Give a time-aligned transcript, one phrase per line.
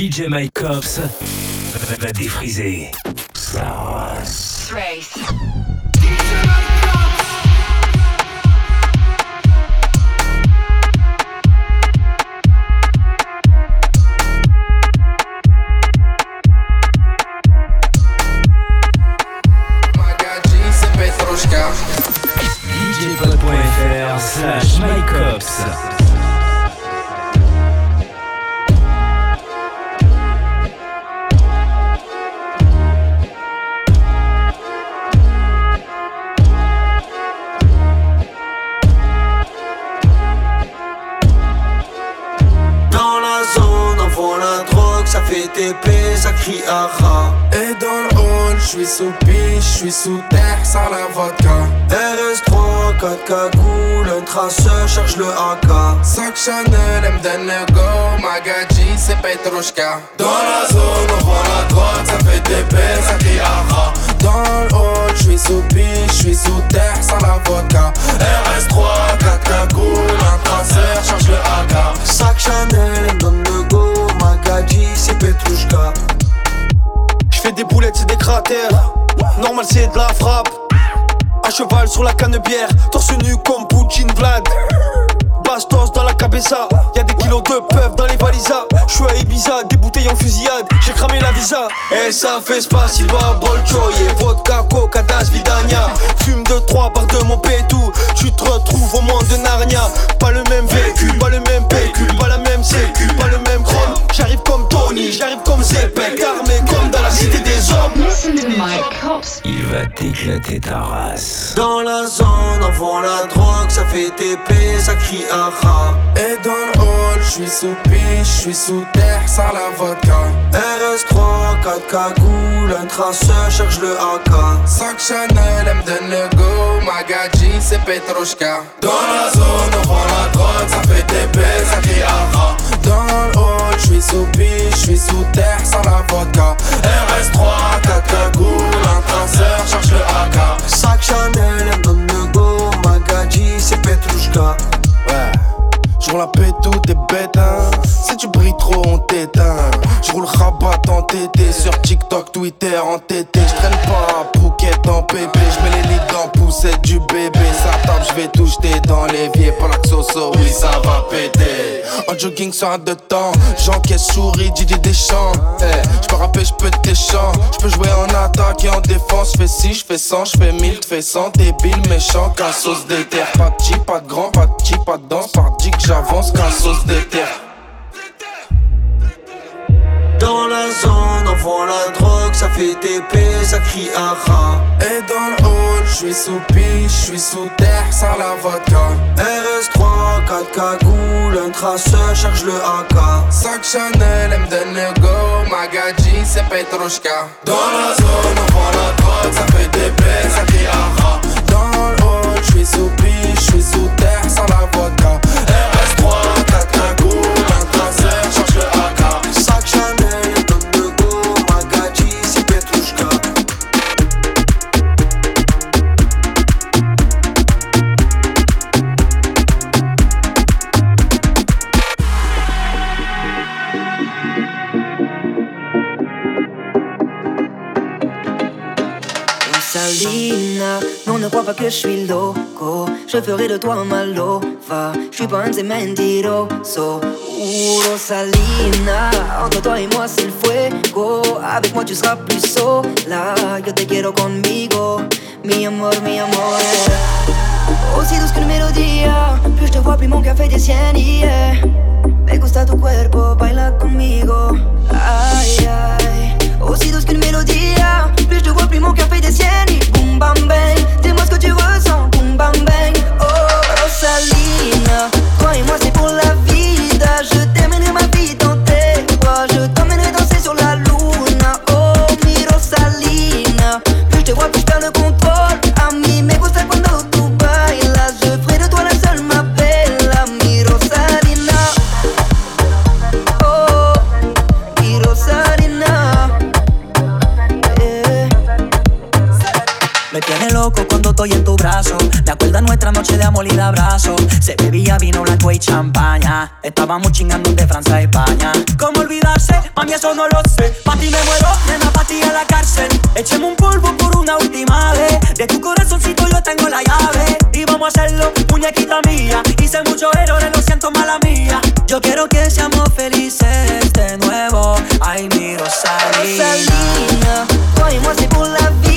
[0.00, 0.98] DJ Mike Cops
[1.98, 2.90] va défriser.
[4.72, 5.10] Race.
[22.72, 25.99] DJpod.fr slash MyCops.
[46.20, 47.32] Ça crie aha.
[47.52, 51.56] Et dans le hall, j'suis sous piche, j'suis sous terre, sans la vodka.
[51.88, 56.04] RS3, 4 cagoules, un traceur, cherche le AK.
[56.04, 57.80] Sac Chanel, elle me donne le go,
[58.22, 60.00] Magadji, c'est Petrushka.
[60.18, 63.40] Dans la zone, on voit la droite, ça fait des belles, ça crie.
[64.20, 67.92] Dans le hall, j'suis sous piche, j'suis sous terre, sans la vodka.
[68.18, 71.96] RS3, 4 cagoules, un traceur, cherche le AK.
[72.04, 73.89] Sac Chanel, elle me donne le go,
[74.60, 75.92] Magadji, c'est Petrushka.
[77.30, 78.92] J'fais des boulettes, c'est des cratères.
[79.40, 80.48] Normal, c'est de la frappe.
[81.42, 84.44] À cheval sur la canne bière, torse nu comme Poutine Vlad.
[85.44, 88.66] Bastos dans la cabeza, y'a des kilos de peuf dans les valisas.
[88.86, 91.66] J'suis à Ibiza, des bouteilles en fusillade, j'ai cramé la visa.
[91.90, 95.88] Et ça fait spasiba, bolchoye, vodka, coca, das, vidania.
[96.22, 99.88] Fume de trois barres de mon pétou, tu te retrouves au monde de Narnia.
[100.20, 102.09] Pas le même véhicule, pas le même pécule,
[110.38, 111.54] ta race.
[111.56, 115.94] Dans la zone, on voit la drogue, ça fait TP, ça crie aha.
[116.16, 120.18] Et dans le hall, j'suis sous piche, j'suis sous terre, sans la vodka.
[120.52, 124.30] RS3, 4 cagoules, un traceur, cherche le AK.
[124.66, 128.60] Sac Chanel, elle me donne le go, Magadji, c'est Petrushka.
[128.80, 132.56] Dans la zone, on voit la drogue, ça fait TP, ça crie aha.
[132.84, 136.56] Dans le hall, j'suis sous piche, j'suis sous terre, sans la vodka.
[136.82, 138.59] RS3, 4 cagoules,
[139.30, 140.60] traceur, cherche le AK.
[140.66, 141.70] Sac Chanel,
[142.32, 144.56] go, Magadji, c'est Petrushka.
[145.08, 145.32] Ouais.
[146.00, 147.70] J'roule la paix, tout est bête, hein.
[147.84, 149.70] Si tu brilles trop, on t'éteint.
[150.02, 153.40] J'roule rabat en TT, sur TikTok, Twitter, en TT.
[153.48, 154.38] J'traîne pas à
[154.88, 155.38] En pépé.
[155.52, 157.38] J'mets les lits dans poussette du bébé.
[157.62, 159.52] Ça tape, j'vais tout jeter dans l'évier.
[159.52, 161.82] Pour la oui, ça va péter.
[162.08, 163.32] En jogging sur un de temps,
[163.64, 165.32] j'encaisse souris, Didi Deschamps.
[165.60, 165.64] Eh,
[166.02, 167.32] j'peux rapper, j'peux tes chants.
[167.52, 169.32] J'peux jouer en attaque et en défense.
[169.34, 171.30] J'fais 6, j'fais 100, j'fais 1000, t'fais 100.
[171.36, 173.30] Débile, méchant, cassos des terres.
[173.38, 175.32] Pas de pas de grand, pas de pas de danse.
[175.32, 177.49] Par que j'avance, cassos des terres.
[180.20, 184.60] Dans la zone, on voit la drogue, ça fait TP, ça crie aha.
[184.80, 188.86] Et dans le hall, j'suis sous piche, j'suis sous terre, sans la vodka.
[189.16, 189.80] RS3,
[190.28, 192.96] 4 cagoules, un traceur, cherche le AK.
[193.30, 197.28] Sac Chanel, elle me donne le go, Magadji, c'est Petrushka.
[197.44, 200.02] Dans la zone, on voit la drogue, ça fait TP,
[200.34, 201.20] ça crie aha.
[201.48, 202.90] Dans le hall, j'suis sous
[231.70, 232.86] je suis loco.
[233.06, 236.22] Je ferai de toi ma lova Je suis pas un de ces
[237.88, 239.10] Rosalina
[239.44, 241.22] Entre toi et moi c'est le fuego.
[241.42, 243.34] Avec moi tu seras plus sola.
[243.64, 245.00] Yo te quiero conmigo.
[245.44, 246.58] Mi amor, mi amor.
[247.98, 249.04] Aussi douce qu'une mélodie
[249.56, 251.54] Plus je te vois, plus mon fait des siennes yeah.
[252.26, 254.56] Me gusta tu cuerpo, baila conmigo.
[254.90, 256.36] Ay, ay.
[256.60, 257.74] Aussi douce qu'une mélodie
[258.28, 259.99] Plus je te vois, plus mon fait des siennes
[261.02, 262.94] Dis-moi ce que tu ressens Boom, bam, bang.
[263.20, 263.24] Oh,
[263.82, 265.08] Rosalina
[265.38, 269.46] Toi et moi c'est pour la vida Je t'emmènerai ma vie tes bras.
[269.50, 273.80] Je t'emmènerai danser sur la luna Oh, mi Rosalina
[274.10, 275.29] Plus je te vois, plus perds le contrôle
[292.50, 294.16] acuerdas nuestra noche de amor y de abrazo?
[294.40, 296.50] Se bebía vino blanco y champaña.
[296.62, 298.52] Estábamos chingando de Francia a España.
[298.76, 299.54] ¿Cómo olvidarse?
[299.76, 300.74] Mami, eso no lo sé.
[300.84, 302.88] Pa' me muero, nena, pa' ti en la cárcel.
[303.14, 305.20] Echemos un polvo por una última vez.
[305.36, 307.38] De tu corazoncito yo tengo la llave.
[307.52, 309.42] Y vamos a hacerlo, muñequita mía.
[309.62, 311.60] Hice muchos errores, lo siento, mala mía.
[311.86, 314.74] Yo quiero que seamos felices de nuevo.
[315.00, 316.44] Ay, mi Rosalina.
[317.76, 318.89] Rosalina, moi c'est pour la.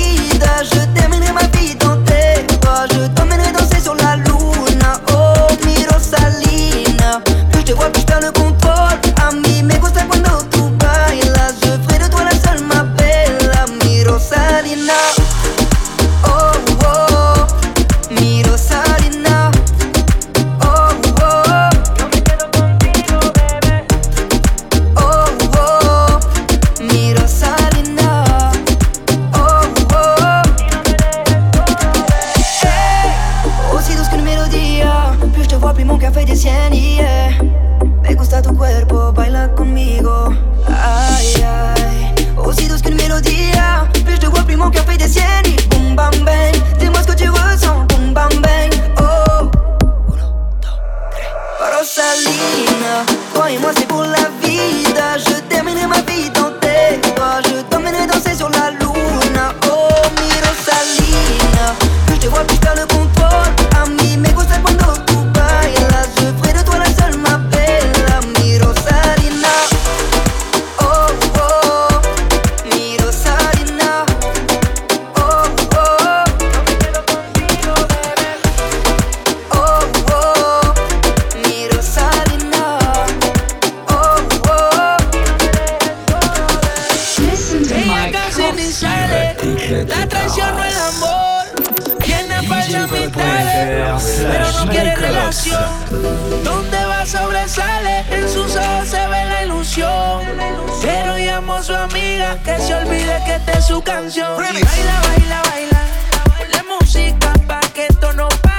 [89.70, 91.44] La traición no es amor.
[92.02, 95.64] Tiene falsas amistades, pero no quiere relación.
[96.44, 100.22] Donde va sobresale, en sus ojos se ve la ilusión.
[100.82, 104.36] Pero llamo a su amiga que se olvide que esta es su canción.
[104.36, 104.60] Baila,
[105.08, 105.80] baila, baila,
[106.36, 108.53] ponle música pa' que esto no pare.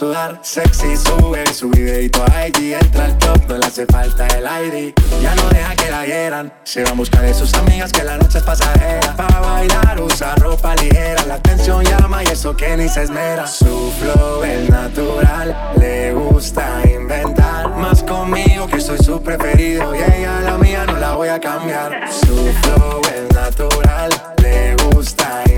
[0.00, 0.40] Sudar.
[0.42, 2.72] Sexy sube su videito a IG.
[2.72, 4.94] Entra al top, no le hace falta el ID.
[5.20, 6.52] Ya no deja que la hieran.
[6.64, 9.14] Se va a buscar de sus amigas que la noche es pasajera.
[9.14, 11.22] Pa' bailar usa ropa ligera.
[11.26, 13.46] La atención llama y eso que ni se esmera.
[13.46, 15.54] Su flow es natural.
[15.78, 17.68] Le gusta inventar.
[17.76, 19.94] Más conmigo que soy su preferido.
[19.94, 22.08] Y ella la mía no la voy a cambiar.
[22.10, 24.10] Su flow es natural.
[24.42, 25.49] Le gusta inventar.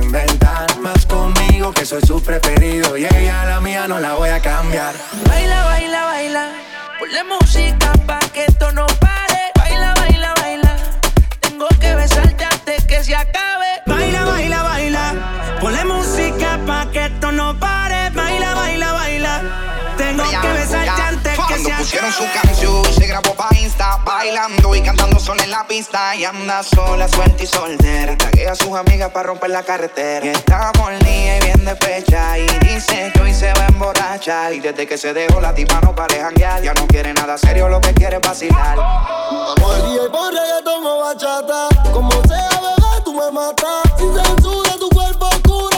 [1.84, 2.96] Soy su preferido.
[2.96, 4.94] Y ella la mía no la voy a cambiar.
[5.26, 6.48] Baila, baila, baila.
[6.98, 9.52] Ponle música pa' que esto no pare.
[9.56, 10.76] Baila, baila, baila.
[11.40, 13.51] Tengo que besarte antes que se acabe.
[21.82, 26.14] Pusieron su canción, se grabó pa' Insta, bailando y cantando sola en la pista.
[26.14, 28.16] Y anda sola, suelta y soltera.
[28.16, 30.24] Tragué a sus amigas para romper la carretera.
[30.24, 32.38] Y está molida y bien despecha.
[32.38, 34.52] Y dice que hoy se va a emborrachar.
[34.52, 36.62] Y desde que se dejó la tipa no para janguear.
[36.62, 38.78] Ya no quiere nada serio, lo que quiere es vacilar.
[38.78, 41.68] Y por reggaetón o bachata.
[41.92, 43.82] Como sea, bebé, tú me matas.
[43.98, 45.71] Sin censura, tu cuerpo oscuro,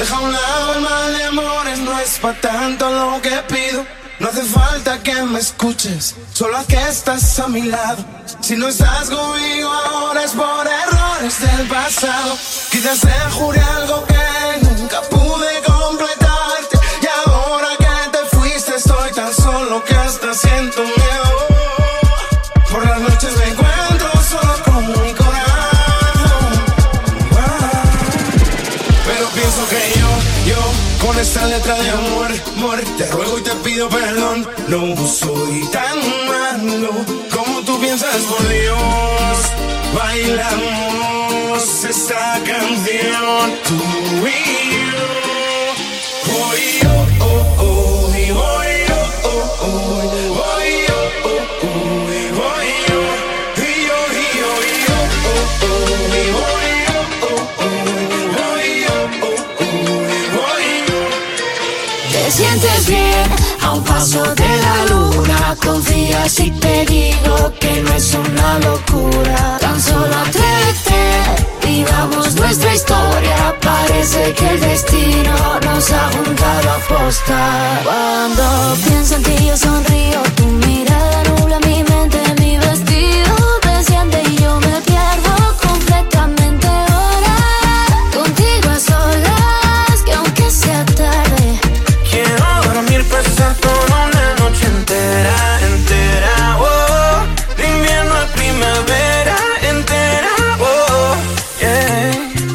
[0.00, 3.84] Deja un lado el mal de amores, no es pa' tanto lo que pido.
[4.18, 8.02] No hace falta que me escuches, solo haz que estás a mi lado.
[8.40, 12.34] Si no estás conmigo ahora es por errores del pasado.
[12.70, 16.78] Quizás te jure algo que nunca pude completarte.
[17.02, 21.49] Y ahora que te fuiste estoy tan solo que hasta siento miedo.
[31.60, 34.48] Letra amor, amor, te ruego y te pido perdón.
[34.68, 36.90] No soy tan malo
[37.34, 39.38] como tú piensas, por Dios.
[39.94, 44.59] Bailamos esta canción, tú y
[62.60, 63.30] sientes bien
[63.62, 65.56] a un paso de la luna.
[65.64, 69.58] Confía si te digo que no es una locura.
[69.60, 73.56] Tan solo atrévete, vivamos nuestra historia.
[73.60, 77.80] Parece que el destino nos ha juntado a posta.
[77.84, 80.22] Cuando pienso en ti, yo sonrío.
[80.36, 83.39] Tu mirada nubla mi mente, mi vestido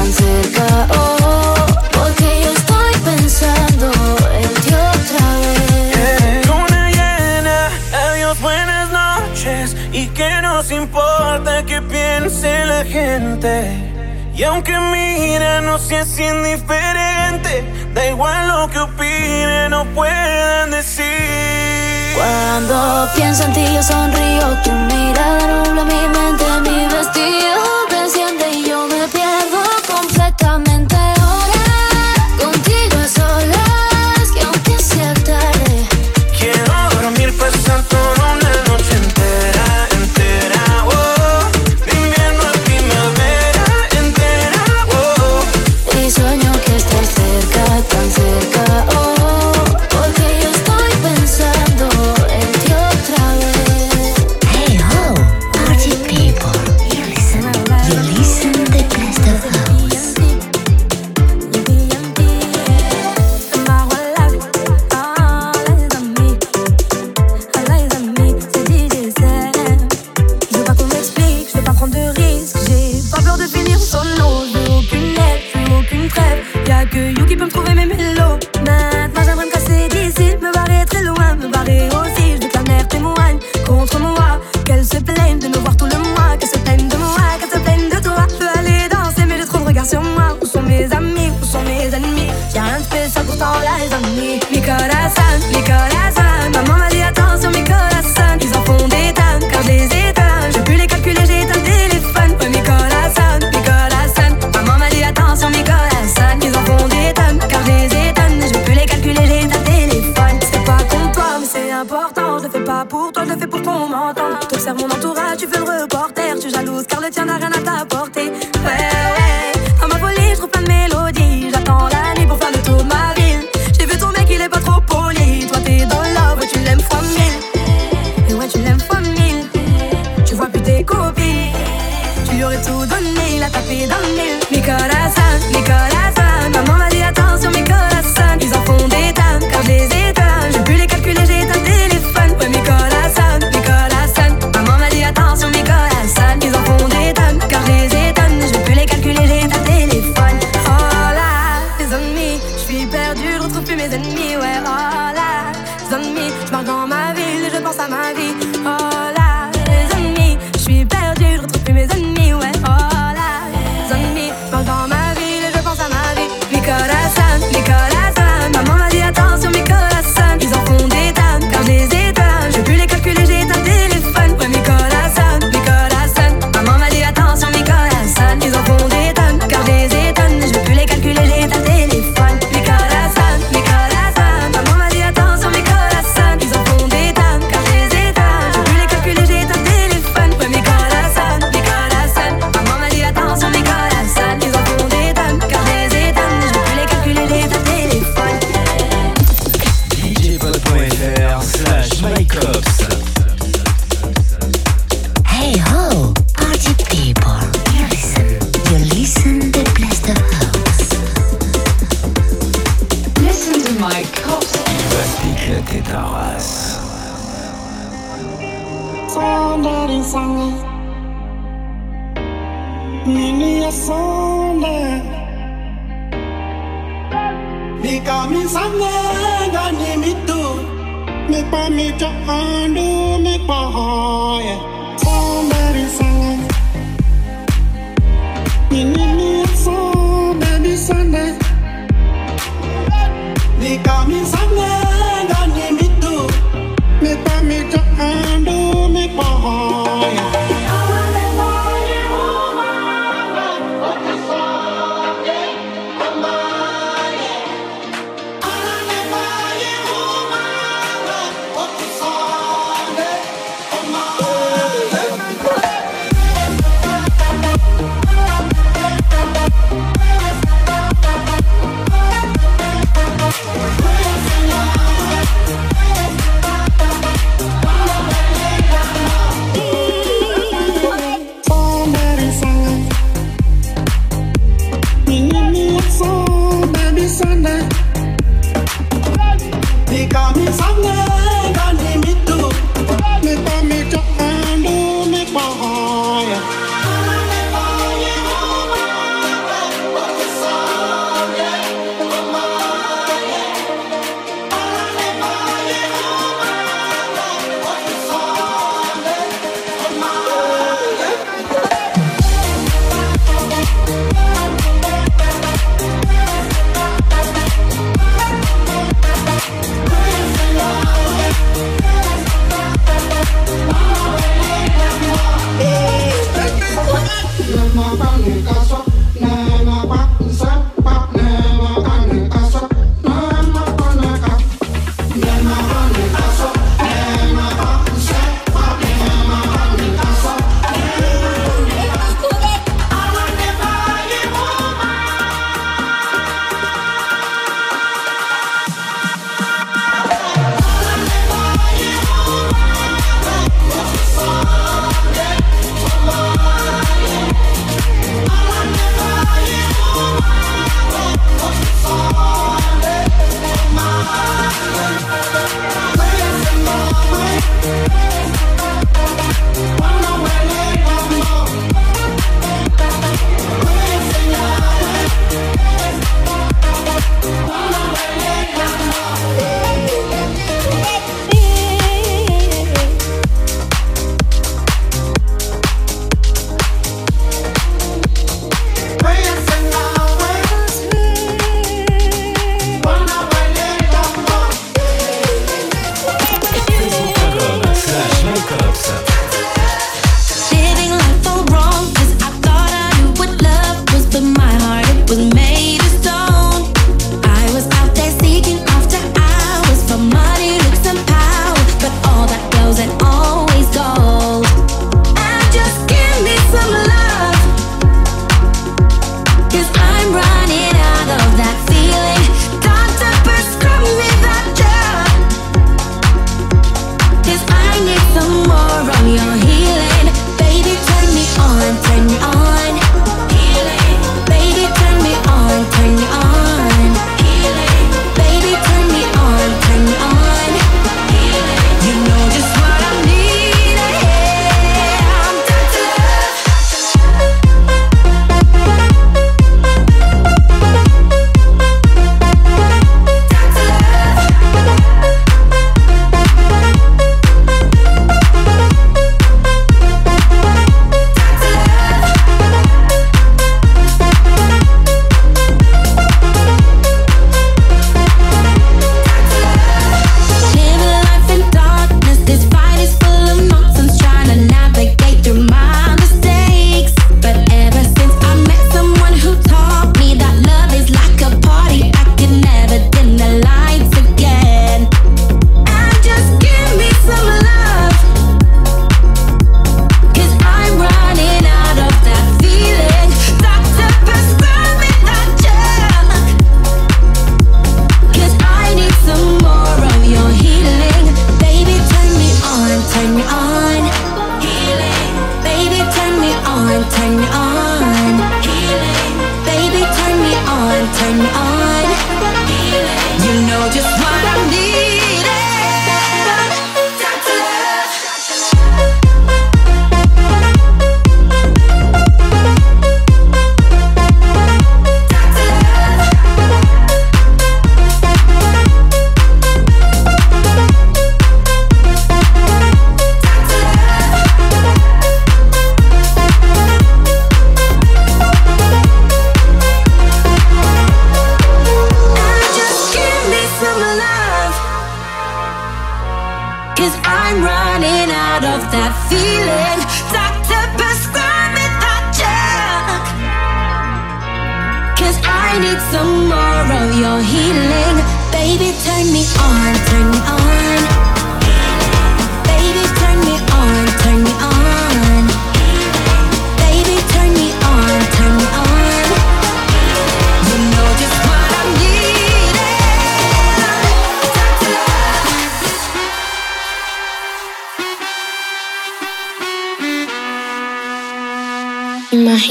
[0.00, 3.86] tan cerca, oh, porque yo estoy pensando
[4.40, 6.46] en ti otra vez.
[6.46, 7.58] Luna llena,
[8.04, 9.76] adiós, buenas noches.
[9.92, 13.52] Y que nos importa que piense la gente.
[14.34, 17.52] Y aunque mira, no seas indiferente.
[17.94, 21.04] Da igual lo que opinen o puedan decir.
[22.16, 27.79] Cuando pienso en ti yo sonrío, tu mirada nubla mi mente, mi vestido
[152.70, 155.52] suis perdu, je retrouve plus mes ennemis, ouais, oh là,
[155.90, 158.34] zone me, je marche dans ma ville, je pense à ma vie,
[158.64, 159.19] oh.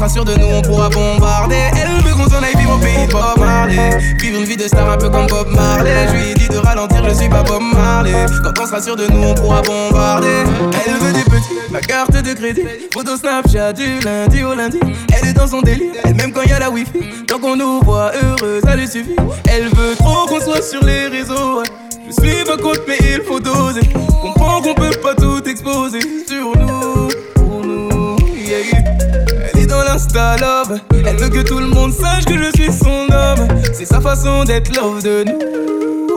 [0.00, 1.56] sera sûr de nous, on pourra bombarder.
[1.76, 3.98] Elle veut qu'on s'en aille vivre pays Bob Marley.
[4.18, 6.08] Vivre une vie de star un peu comme Bob Marley.
[6.08, 8.14] Je lui ai dit de ralentir, je suis pas Bob Marley.
[8.42, 10.44] Quand on sera sûr de nous, on pourra bombarder.
[10.86, 12.62] Elle veut des petits, ma carte de crédit.
[12.94, 14.80] Photo Snapchat du lundi au lundi.
[15.14, 17.00] Elle est dans son délire, même quand y a la wifi.
[17.26, 19.16] Tant qu'on nous voit heureux, ça lui suffit.
[19.50, 21.62] Elle veut trop qu'on soit sur les réseaux.
[22.06, 23.82] Je suis pas contre, mais il faut doser.
[24.22, 28.16] Comprends qu'on peut pas tout exposer sur nous, pour nous
[29.70, 30.80] dans.
[31.06, 33.48] Elle veut que tout le monde sache que je suis son homme.
[33.72, 36.09] C'est sa façon d'être love de nous.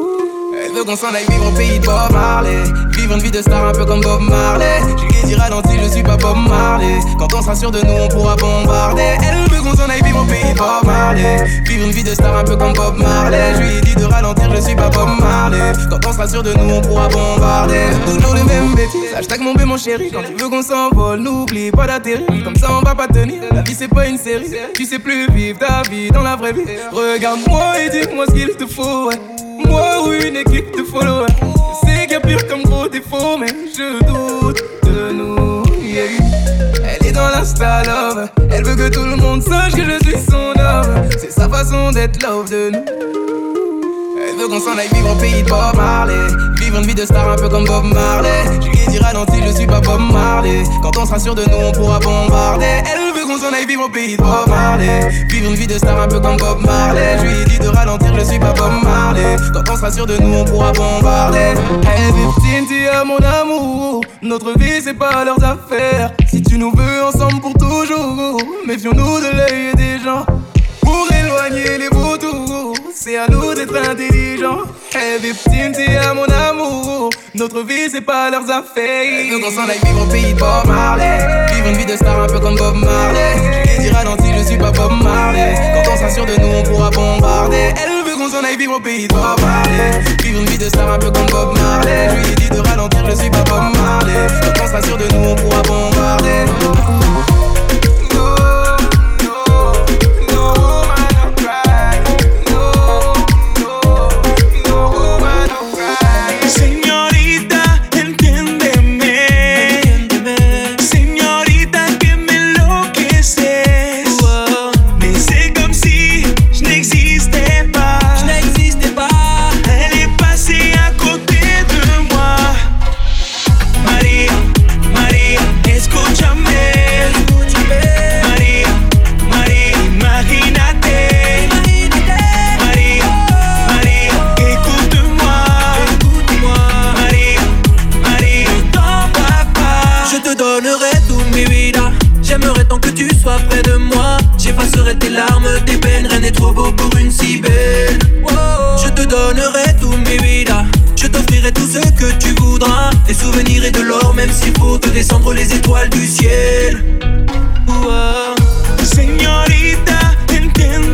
[0.74, 2.64] Veut qu'on s'en aille vivre au pays de Bob Marley.
[2.98, 4.80] Vivre une vie de star un peu comme Bob Marley.
[4.98, 7.00] Je lui ai dit ralenti, je suis pas Bob Marley.
[7.20, 9.04] Quand on sera sûr de nous, on pourra bombarder.
[9.22, 11.46] Elle veut qu'on s'en aille vivre au pays de Bob Marley.
[11.68, 13.54] Vivre une vie de star un peu comme Bob Marley.
[13.56, 15.74] Je lui dit de ralentir, je suis pas Bob Marley.
[15.92, 17.86] Quand on sera sûr de nous, on pourra bombarder.
[18.08, 19.14] Toujours les mêmes bêtises.
[19.16, 20.10] Hashtag mon bé, mon chéri.
[20.12, 22.26] Quand tu veux qu'on s'envole, n'oublie pas d'atterrir.
[22.44, 23.44] Comme ça, on va pas tenir.
[23.52, 24.50] La vie, c'est pas une série.
[24.74, 26.66] Tu sais plus vivre ta vie dans la vraie vie.
[26.92, 29.10] Regarde-moi et dis-moi ce qu'il te faut.
[29.10, 29.20] ouais.
[29.68, 31.28] Moi ou une équipe de followers.
[31.84, 35.64] Sais qu'il y a pire comme gros défaut Mais je doute de nous.
[36.86, 38.30] Elle est dans l'insta love.
[38.52, 41.10] Elle veut que tout le monde sache que je suis son homme.
[41.20, 42.84] C'est sa façon d'être love de nous.
[44.26, 46.14] Elle veut qu'on s'en aille vivre au pays de Bob Marley.
[46.60, 48.44] Vivre une vie de star un peu comme Bob Marley.
[48.62, 50.64] Je lui ai dit ralenti, je suis pas Bob Marley.
[50.82, 52.66] Quand on sera sûr de nous, on pourra bombarder.
[52.66, 53.13] Elle
[53.52, 55.10] vivre au pays de Bob Marley.
[55.30, 57.18] Vivre une vie de star un peu comme Bob Marley.
[57.20, 59.36] Je lui ai dit de ralentir, je suis pas Bob Marley.
[59.54, 61.54] Quand on sera sûr de nous, on pourra bombarder.
[61.86, 64.02] Hey tu as mon amour.
[64.22, 66.12] Notre vie, c'est pas leurs affaires.
[66.30, 70.26] Si tu nous veux ensemble pour toujours Méfions-nous de l'œil des gens.
[70.82, 72.73] Pour éloigner les vautours.
[72.96, 74.62] C'est à nous d'être intelligents.
[74.94, 77.10] Hey, victime, t'es à mon amour.
[77.34, 79.40] Notre vie, c'est pas leurs affaires.
[79.42, 81.18] Qu'on s'en aille vivre au pays de Bob Marley.
[81.54, 83.34] Vivre une vie de star un peu comme Bob Marley.
[83.36, 85.56] Je lui ai dit ralenti, je suis pas Bob Marley.
[85.74, 87.74] Quand on s'assure de nous, on pourra bombarder.
[87.84, 90.00] Elle veut qu'on s'en aille vivre au pays de Bob Marley.
[90.24, 92.10] Vivre une vie de star un peu comme Bob Marley.
[92.10, 94.28] Je lui ai dit de ralentir, je suis pas Bob Marley.
[94.44, 96.46] Quand on s'assure de nous, on pourra bombarder.
[146.32, 148.00] Trop beau pour une si belle
[148.84, 153.66] Je te donnerai tout mi vida Je t'offrirai tout ce que tu voudras Des souvenirs
[153.66, 156.84] et de l'or Même s'il faut te descendre les étoiles du ciel
[157.68, 158.36] Wow.
[158.84, 160.93] Señorita, entiéndeme.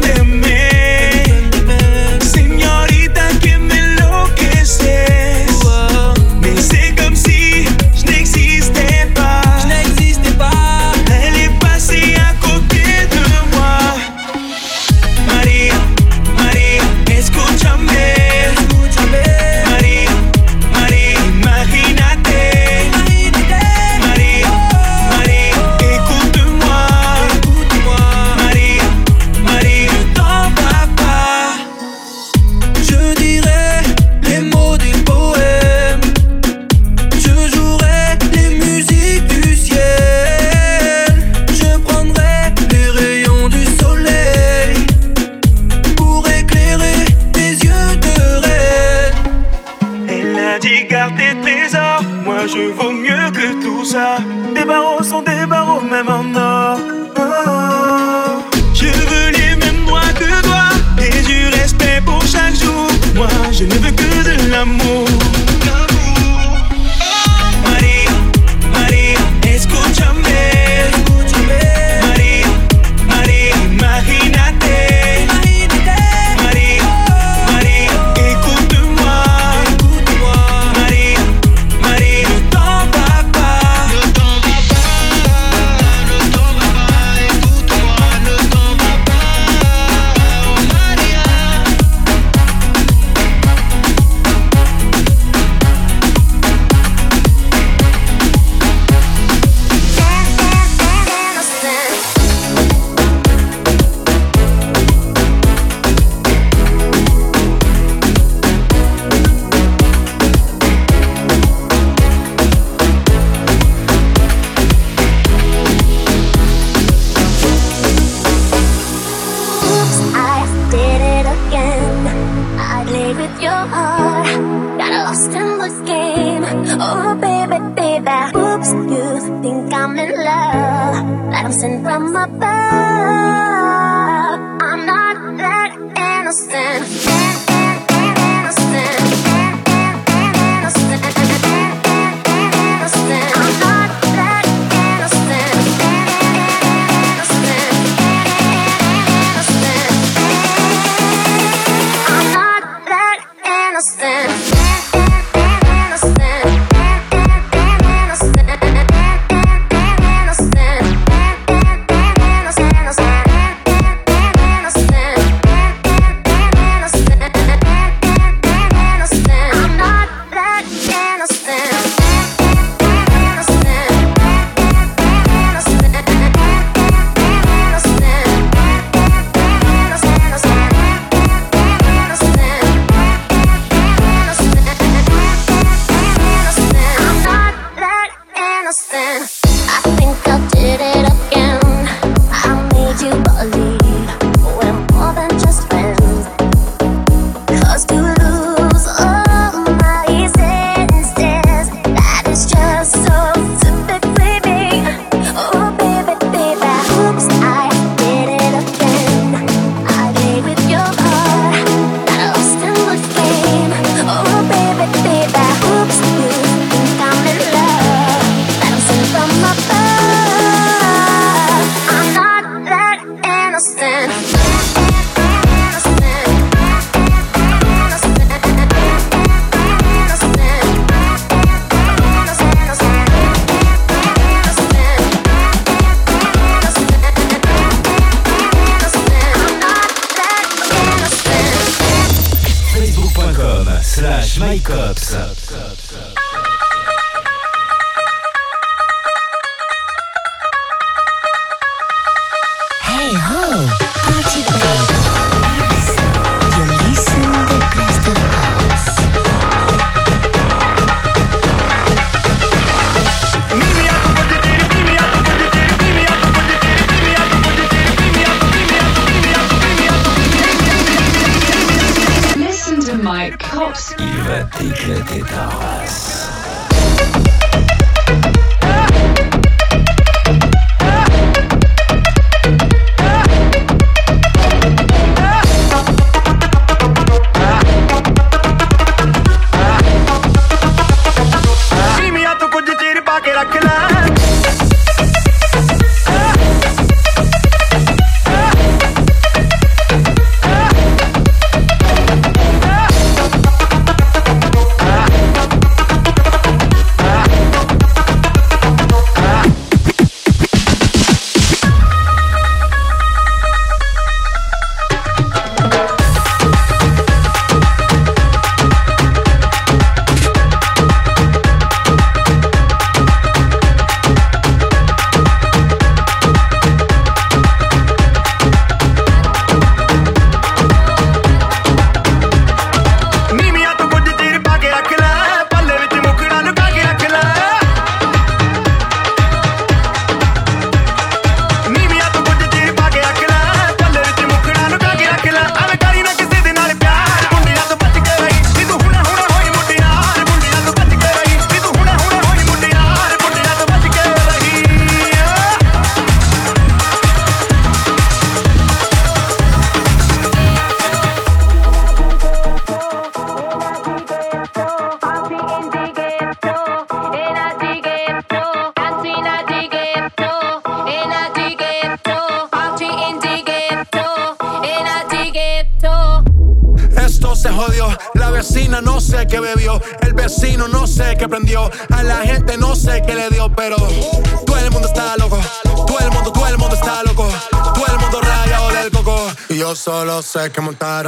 [390.29, 390.98] sé cómo time.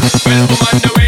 [0.00, 1.07] Well, wonder where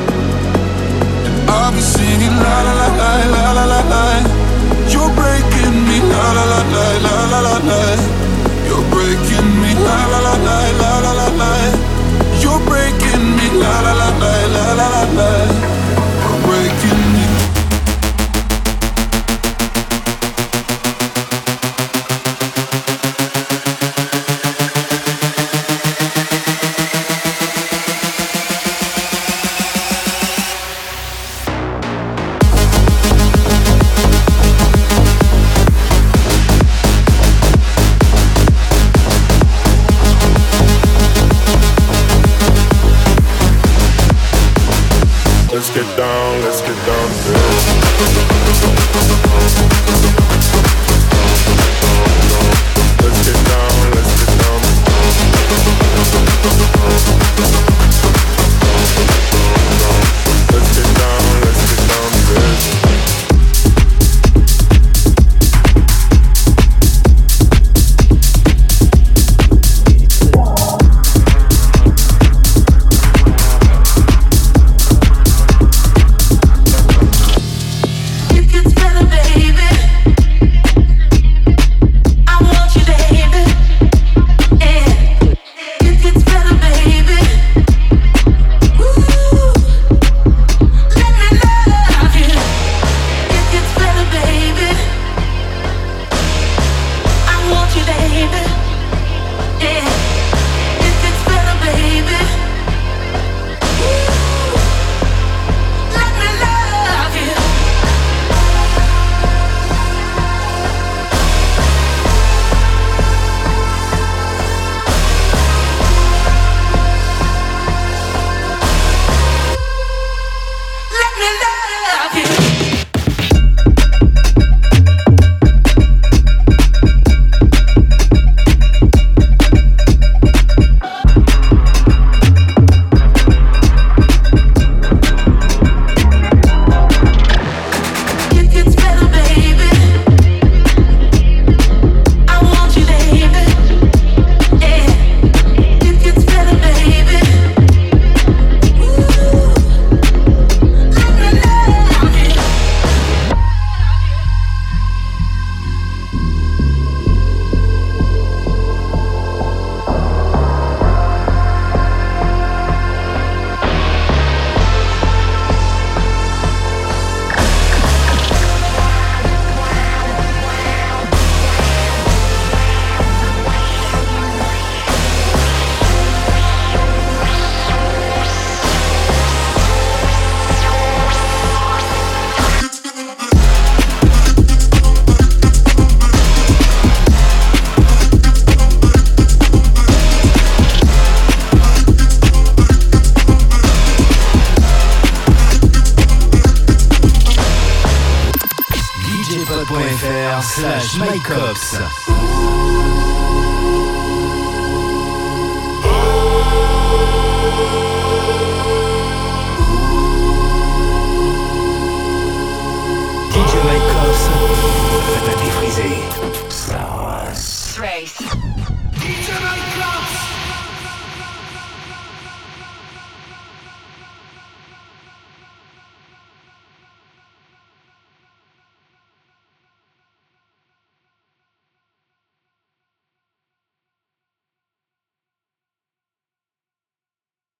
[1.71, 2.87] I'll be singing la la la
[3.31, 4.03] la la la la.
[4.91, 7.81] You're breaking me, la la la la la la la la.
[8.67, 11.51] You're breaking me, la la la la la la la la.
[12.43, 15.50] You're breaking me, la la la la la la la la.
[46.63, 46.90] bastard.